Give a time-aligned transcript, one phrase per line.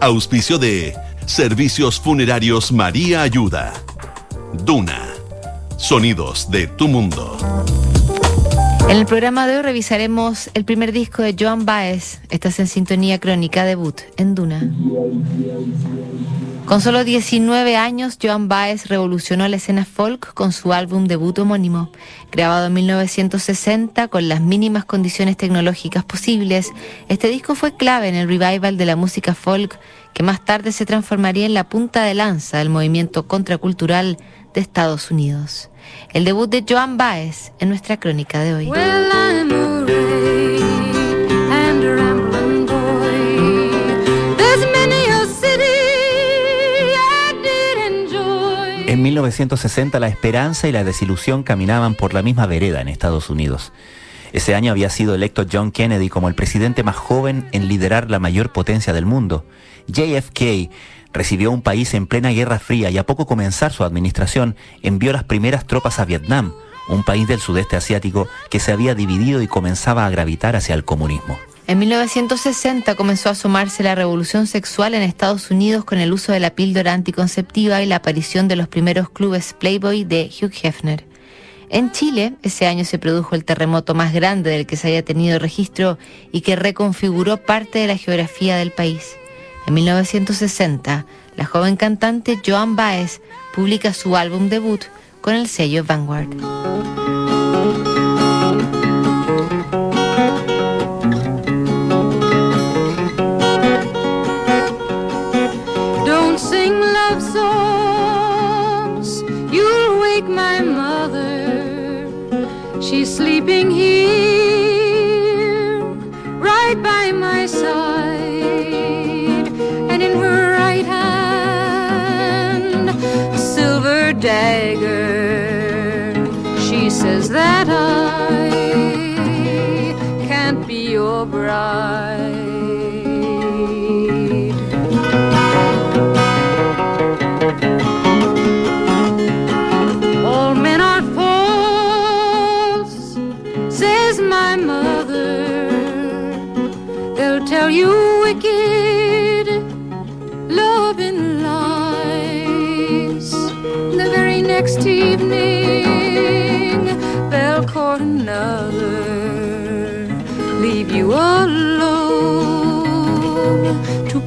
[0.00, 3.72] Auspicio de Servicios Funerarios María Ayuda.
[4.64, 5.08] Duna.
[5.78, 7.36] Sonidos de tu mundo.
[8.88, 12.20] En el programa de hoy revisaremos el primer disco de Joan Baez.
[12.28, 14.70] Estás en sintonía crónica debut en Duna.
[16.66, 21.90] Con solo 19 años, Joan Baez revolucionó la escena folk con su álbum debut homónimo.
[22.32, 26.72] Grabado en 1960 con las mínimas condiciones tecnológicas posibles,
[27.08, 29.78] este disco fue clave en el revival de la música folk
[30.12, 34.16] que más tarde se transformaría en la punta de lanza del movimiento contracultural
[34.52, 35.70] de Estados Unidos
[36.12, 38.70] el debut de Joan Baez en nuestra crónica de hoy.
[49.06, 53.72] 1960 la esperanza y la desilusión caminaban por la misma vereda en Estados Unidos.
[54.32, 58.18] Ese año había sido electo John Kennedy como el presidente más joven en liderar la
[58.18, 59.46] mayor potencia del mundo.
[59.86, 60.72] JFK
[61.12, 65.22] recibió un país en plena Guerra Fría y a poco comenzar su administración envió las
[65.22, 66.52] primeras tropas a Vietnam,
[66.88, 70.84] un país del sudeste asiático que se había dividido y comenzaba a gravitar hacia el
[70.84, 71.38] comunismo.
[71.68, 76.38] En 1960 comenzó a asomarse la revolución sexual en Estados Unidos con el uso de
[76.38, 81.04] la píldora anticonceptiva y la aparición de los primeros clubes Playboy de Hugh Hefner.
[81.68, 85.40] En Chile, ese año se produjo el terremoto más grande del que se haya tenido
[85.40, 85.98] registro
[86.30, 89.16] y que reconfiguró parte de la geografía del país.
[89.66, 91.04] En 1960,
[91.36, 93.20] la joven cantante Joan Baez
[93.52, 94.84] publica su álbum debut
[95.20, 96.28] con el sello Vanguard.
[112.88, 115.80] She's sleeping here,
[116.38, 118.14] right by my side.
[119.90, 126.14] And in her right hand, a silver dagger.
[126.60, 128.50] She says that I
[130.28, 132.25] can't be your bride.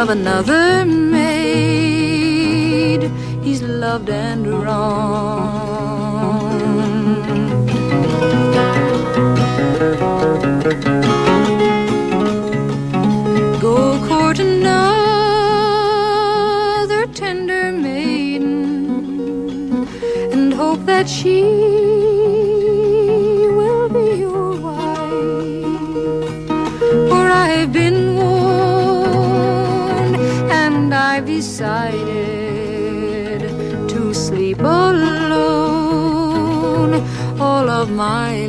[0.00, 1.90] of another maid
[3.42, 6.00] he's loved and wrong.
[13.60, 14.80] Go court another
[17.12, 18.56] tender maiden
[20.32, 21.79] and hope that she
[31.60, 33.42] decided
[33.86, 35.34] to sleep alone.
[37.38, 38.39] All of my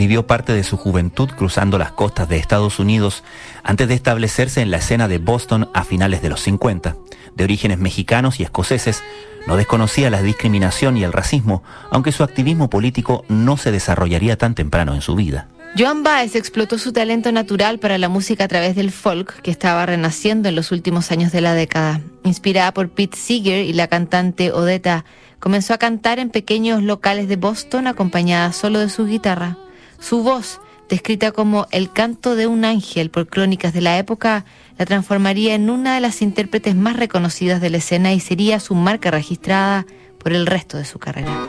[0.00, 3.22] vivió parte de su juventud cruzando las costas de Estados Unidos
[3.62, 6.96] antes de establecerse en la escena de Boston a finales de los 50.
[7.34, 9.02] De orígenes mexicanos y escoceses,
[9.46, 14.54] no desconocía la discriminación y el racismo, aunque su activismo político no se desarrollaría tan
[14.54, 15.48] temprano en su vida.
[15.78, 19.84] Joan Baez explotó su talento natural para la música a través del folk que estaba
[19.84, 22.00] renaciendo en los últimos años de la década.
[22.24, 25.04] Inspirada por Pete Seeger y la cantante Odetta,
[25.40, 29.58] comenzó a cantar en pequeños locales de Boston acompañada solo de su guitarra.
[30.00, 34.44] Su voz, descrita como el canto de un ángel por crónicas de la época,
[34.78, 38.74] la transformaría en una de las intérpretes más reconocidas de la escena y sería su
[38.74, 39.86] marca registrada
[40.18, 41.46] por el resto de su carrera.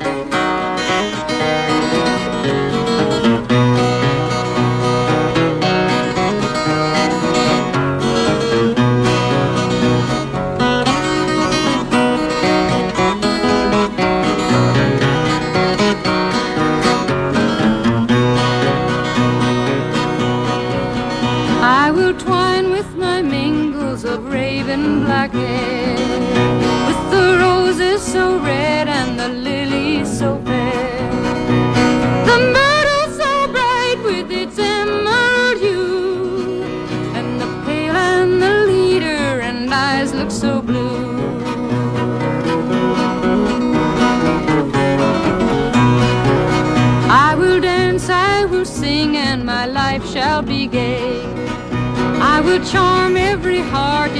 [25.31, 25.97] forget.
[26.87, 31.09] With the roses so red and the lilies so fair,
[32.25, 36.63] the meadow so bright with its emerald hue,
[37.15, 40.99] and the pale and the leader and eyes look so blue.
[47.09, 51.23] I will dance, I will sing, and my life shall be gay.
[52.23, 54.10] I will charm every heart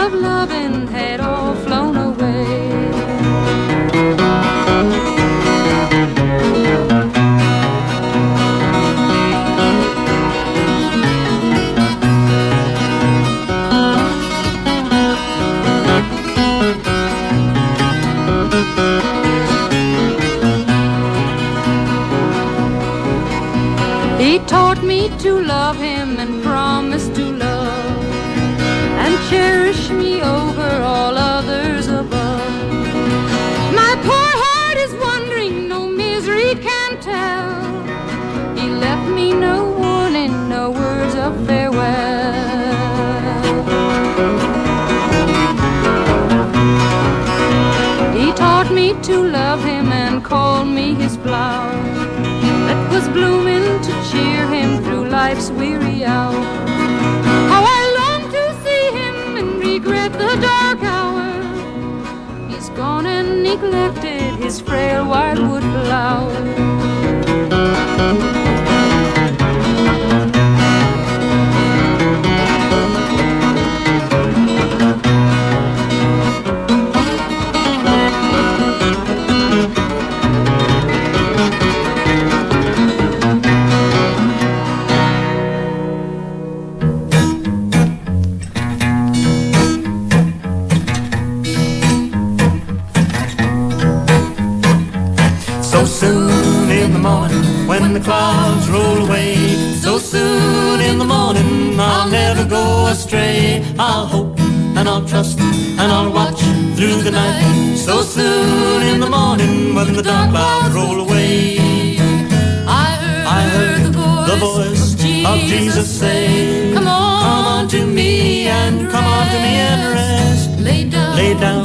[0.00, 1.49] of loving had all
[64.50, 66.30] his frail white wood flower.
[110.02, 111.58] The dark clouds roll away,
[112.66, 114.94] I heard, I heard the, voice the voice,
[115.26, 119.94] of, Jesus say, Come on, come on to me and come on to me and
[119.94, 120.58] rest.
[120.58, 121.64] Lay down, lay down,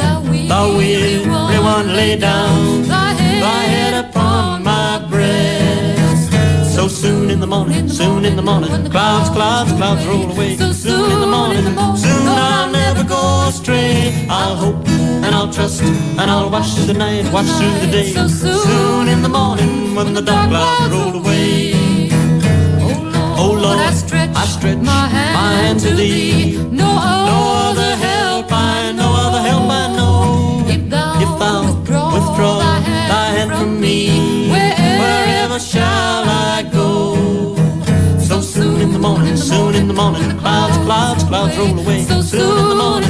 [0.50, 1.25] thou weary
[1.62, 6.75] one, lay down thy head, thy head upon my breast.
[6.75, 10.58] So soon in the morning, soon in the morning, clouds, clouds, clouds roll away.
[10.58, 11.63] So soon in the morning,
[11.96, 12.75] soon go
[13.65, 14.27] astray.
[14.29, 18.12] I'll hope and I'll trust and I'll watch through the night, watch through the day.
[18.13, 21.74] So soon in the morning when the dark clouds roll away.
[22.81, 26.57] Oh Lord, oh Lord I stretch, I stretch my hand, my hand to thee.
[26.72, 26.89] No,
[27.31, 30.65] no other help I, no other help I know.
[30.67, 36.24] If thou, if thou withdraw, withdraw thy hand, thy hand from me, wherever, wherever shall
[36.53, 37.15] I go?
[38.19, 42.03] So soon in the morning, soon in the morning, clouds, clouds, clouds roll away.
[42.03, 43.05] So soon in the morning,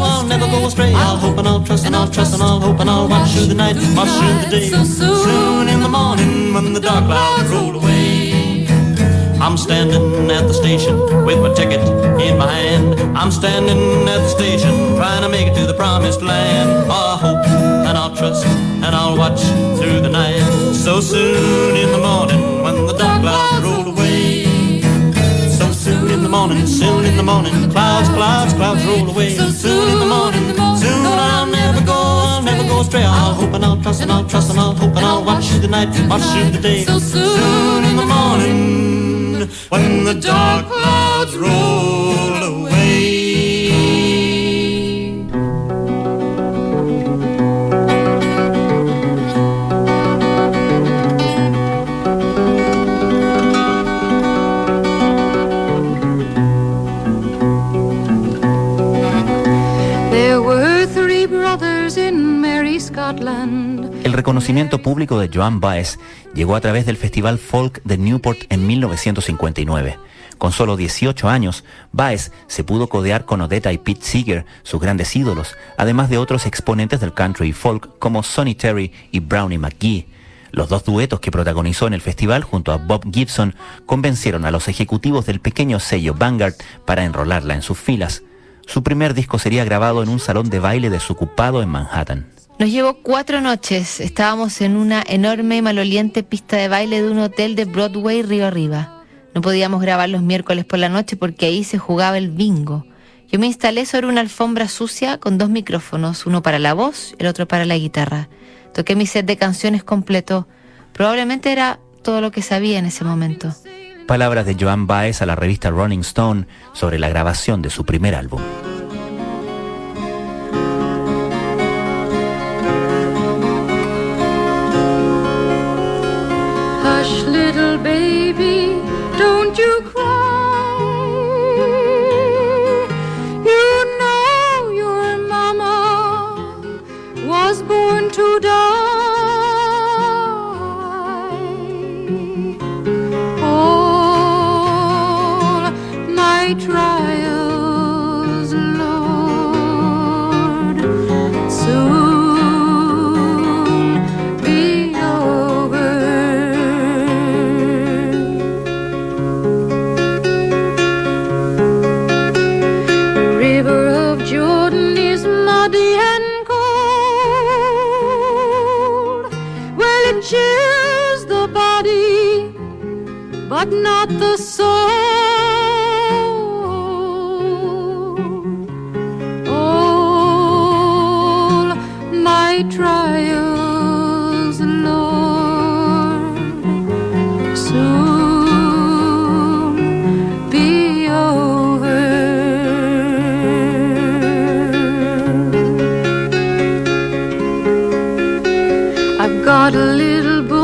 [0.00, 0.92] I'll never go astray.
[0.94, 3.46] I'll hope and I'll trust and I'll trust and I'll hope and I'll watch through
[3.46, 4.68] the night, watch through the day.
[4.68, 8.66] So soon in the morning when the dark clouds roll away.
[9.40, 10.96] I'm standing at the station
[11.26, 11.80] with my ticket
[12.20, 12.94] in my hand.
[13.18, 16.70] I'm standing at the station trying to make it to the promised land.
[16.90, 17.44] I'll hope
[17.88, 19.40] and I'll trust and I'll watch
[19.78, 20.42] through the night.
[20.72, 24.01] So soon in the morning when the dark clouds roll away.
[26.52, 29.36] Morning, soon in the morning, clouds, clouds, clouds roll away.
[29.36, 30.44] So soon in the morning,
[30.76, 33.04] soon I'll never go, I'll never go astray.
[33.04, 35.60] I'll hope and I'll trust and I'll trust and I'll hope and I'll watch through
[35.60, 36.84] the night, watch through the day.
[36.84, 42.01] So soon in the morning, when the dark clouds roll
[65.02, 65.98] público de Joan Baez
[66.32, 69.98] llegó a través del Festival Folk de Newport en 1959.
[70.38, 75.16] Con solo 18 años, Baez se pudo codear con Odetta y Pete Seeger, sus grandes
[75.16, 80.06] ídolos, además de otros exponentes del country y folk como Sonny Terry y Brownie McGee.
[80.52, 83.56] Los dos duetos que protagonizó en el festival junto a Bob Gibson
[83.86, 86.54] convencieron a los ejecutivos del pequeño sello Vanguard
[86.86, 88.22] para enrolarla en sus filas.
[88.68, 92.31] Su primer disco sería grabado en un salón de baile desocupado en Manhattan.
[92.62, 93.98] Nos llevó cuatro noches.
[93.98, 98.46] Estábamos en una enorme y maloliente pista de baile de un hotel de Broadway río
[98.46, 99.02] arriba.
[99.34, 102.86] No podíamos grabar los miércoles por la noche porque ahí se jugaba el bingo.
[103.28, 107.26] Yo me instalé sobre una alfombra sucia con dos micrófonos, uno para la voz, el
[107.26, 108.28] otro para la guitarra.
[108.72, 110.46] Toqué mi set de canciones completo.
[110.92, 113.52] Probablemente era todo lo que sabía en ese momento.
[114.06, 118.14] Palabras de Joan Baez a la revista Rolling Stone sobre la grabación de su primer
[118.14, 118.40] álbum.
[199.44, 200.61] got a little boy.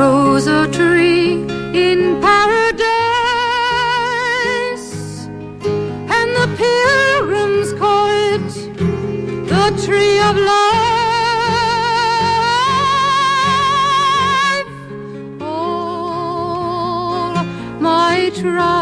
[0.00, 1.32] grows a tree
[1.74, 2.88] in paradise,
[6.16, 8.48] and the pilgrims call it
[9.52, 10.80] the tree of life.
[15.42, 17.34] All
[17.78, 18.79] my trials.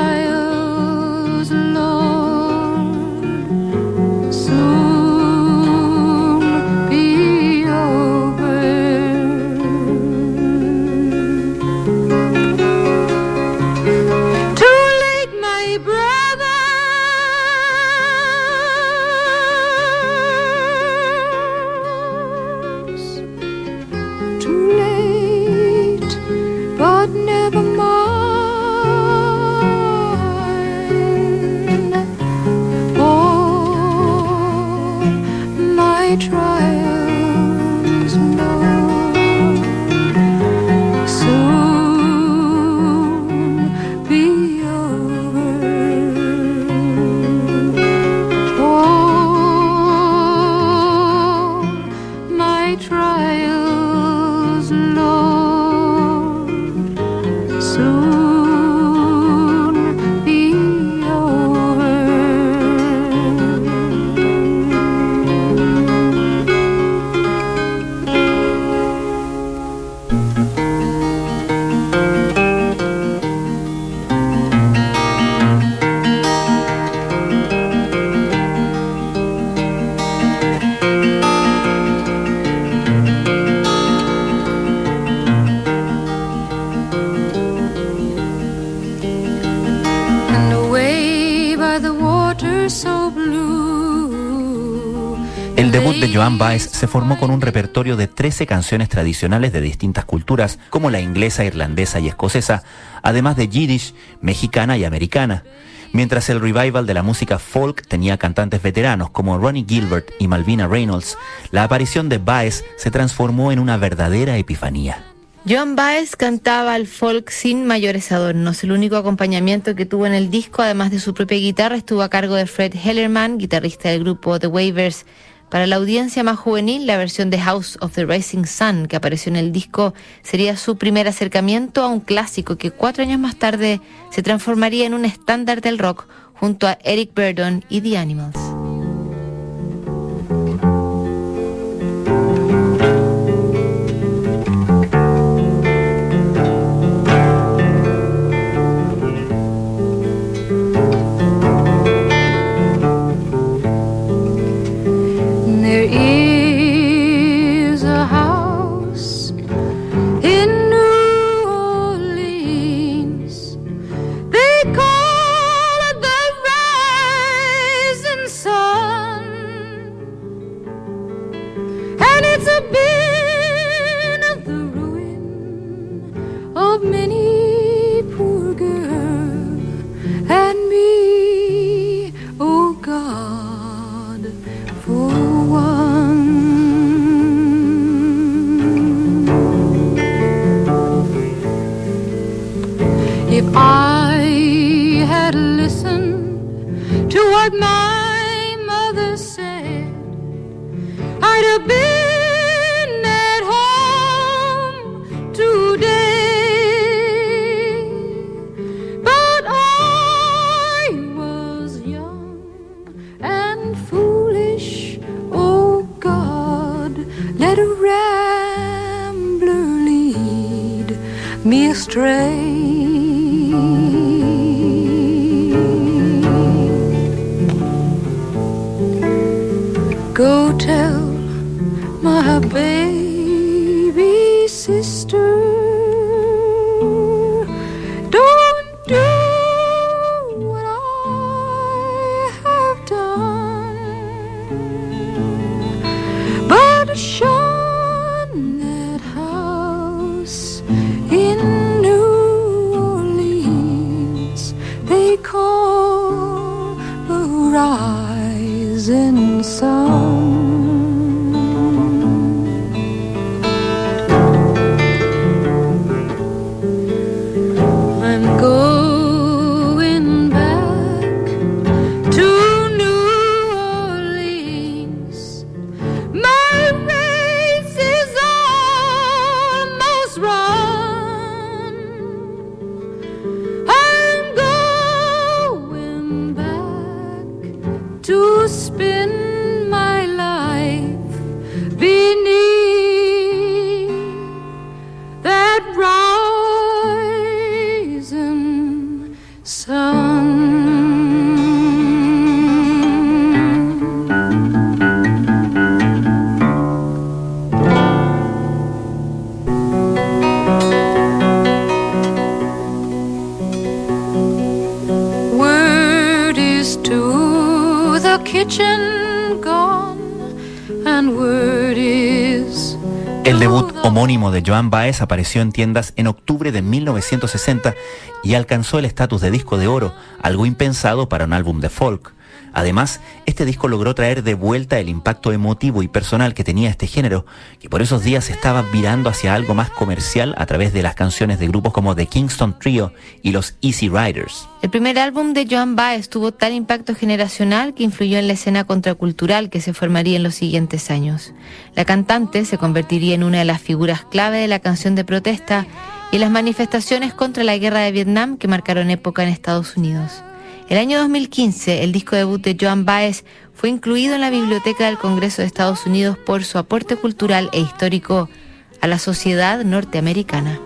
[95.78, 100.04] Debut de Joan Baez se formó con un repertorio de 13 canciones tradicionales de distintas
[100.04, 102.64] culturas, como la inglesa, irlandesa y escocesa,
[103.00, 105.44] además de yiddish, mexicana y americana.
[105.92, 110.66] Mientras el revival de la música folk tenía cantantes veteranos como Ronnie Gilbert y Malvina
[110.66, 111.16] Reynolds,
[111.52, 115.04] la aparición de Baez se transformó en una verdadera epifanía.
[115.48, 118.64] Joan Baez cantaba al folk sin mayores adornos.
[118.64, 122.10] El único acompañamiento que tuvo en el disco, además de su propia guitarra, estuvo a
[122.10, 125.06] cargo de Fred Hellerman, guitarrista del grupo The Waivers.
[125.50, 129.30] Para la audiencia más juvenil, la versión de House of the Rising Sun que apareció
[129.30, 133.80] en el disco sería su primer acercamiento a un clásico que cuatro años más tarde
[134.11, 138.47] se transformaría en un estándar del rock junto a Eric Burdon y The Animals.
[184.84, 185.17] 不
[288.09, 289.27] to spin.
[323.88, 327.74] Homónimo de Joan Baez apareció en tiendas en octubre de 1960
[328.22, 332.12] y alcanzó el estatus de disco de oro, algo impensado para un álbum de folk.
[332.52, 336.87] Además, este disco logró traer de vuelta el impacto emotivo y personal que tenía este
[336.87, 337.26] género,
[337.61, 341.38] que por esos días estaba virando hacia algo más comercial a través de las canciones
[341.38, 344.48] de grupos como The Kingston Trio y los Easy Riders.
[344.62, 348.64] El primer álbum de Joan Baez tuvo tal impacto generacional que influyó en la escena
[348.64, 351.32] contracultural que se formaría en los siguientes años.
[351.74, 355.66] La cantante se convertiría en una de las figuras clave de la canción de protesta
[356.11, 360.22] y las manifestaciones contra la guerra de Vietnam que marcaron época en Estados Unidos.
[360.68, 364.98] El año 2015, el disco debut de Joan Baez fue incluido en la Biblioteca del
[364.98, 368.28] Congreso de Estados Unidos por su aporte cultural e histórico
[368.83, 370.61] a la sociedad norteamericana.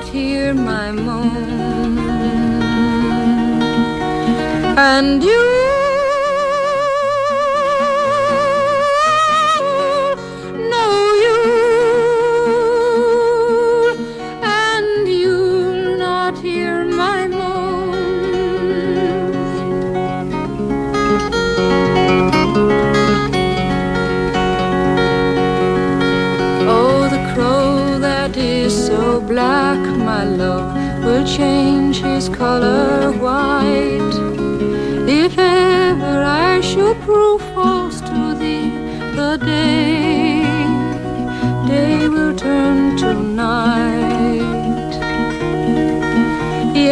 [0.00, 1.98] Not hear my moan,
[4.78, 5.67] and you.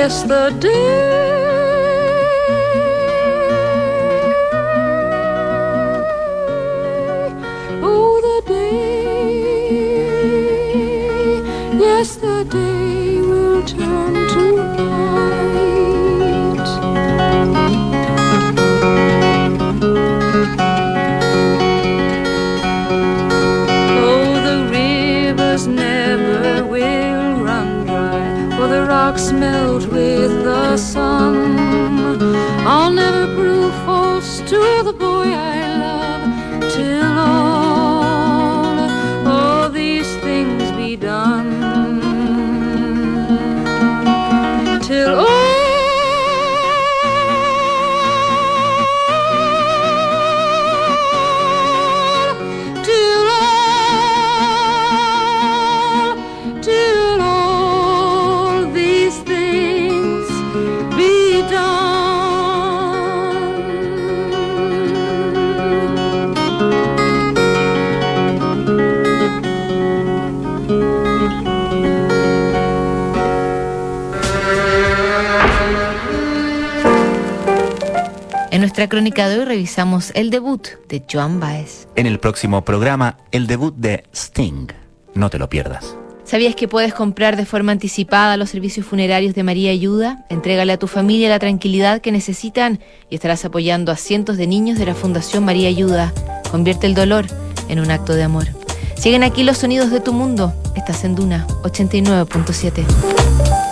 [0.07, 1.16] kiss the dew.
[78.87, 81.89] Nuestra crónica de hoy revisamos el debut de Joan Baez.
[81.97, 84.69] En el próximo programa, el debut de Sting.
[85.13, 85.97] No te lo pierdas.
[86.23, 90.25] ¿Sabías que puedes comprar de forma anticipada los servicios funerarios de María Ayuda?
[90.29, 92.79] Entrégale a tu familia la tranquilidad que necesitan
[93.11, 96.13] y estarás apoyando a cientos de niños de la Fundación María Ayuda.
[96.53, 97.27] Convierte el dolor
[97.69, 98.47] en un acto de amor.
[98.95, 100.53] Siguen aquí los sonidos de tu mundo.
[100.77, 103.66] Estás en Duna 89.7.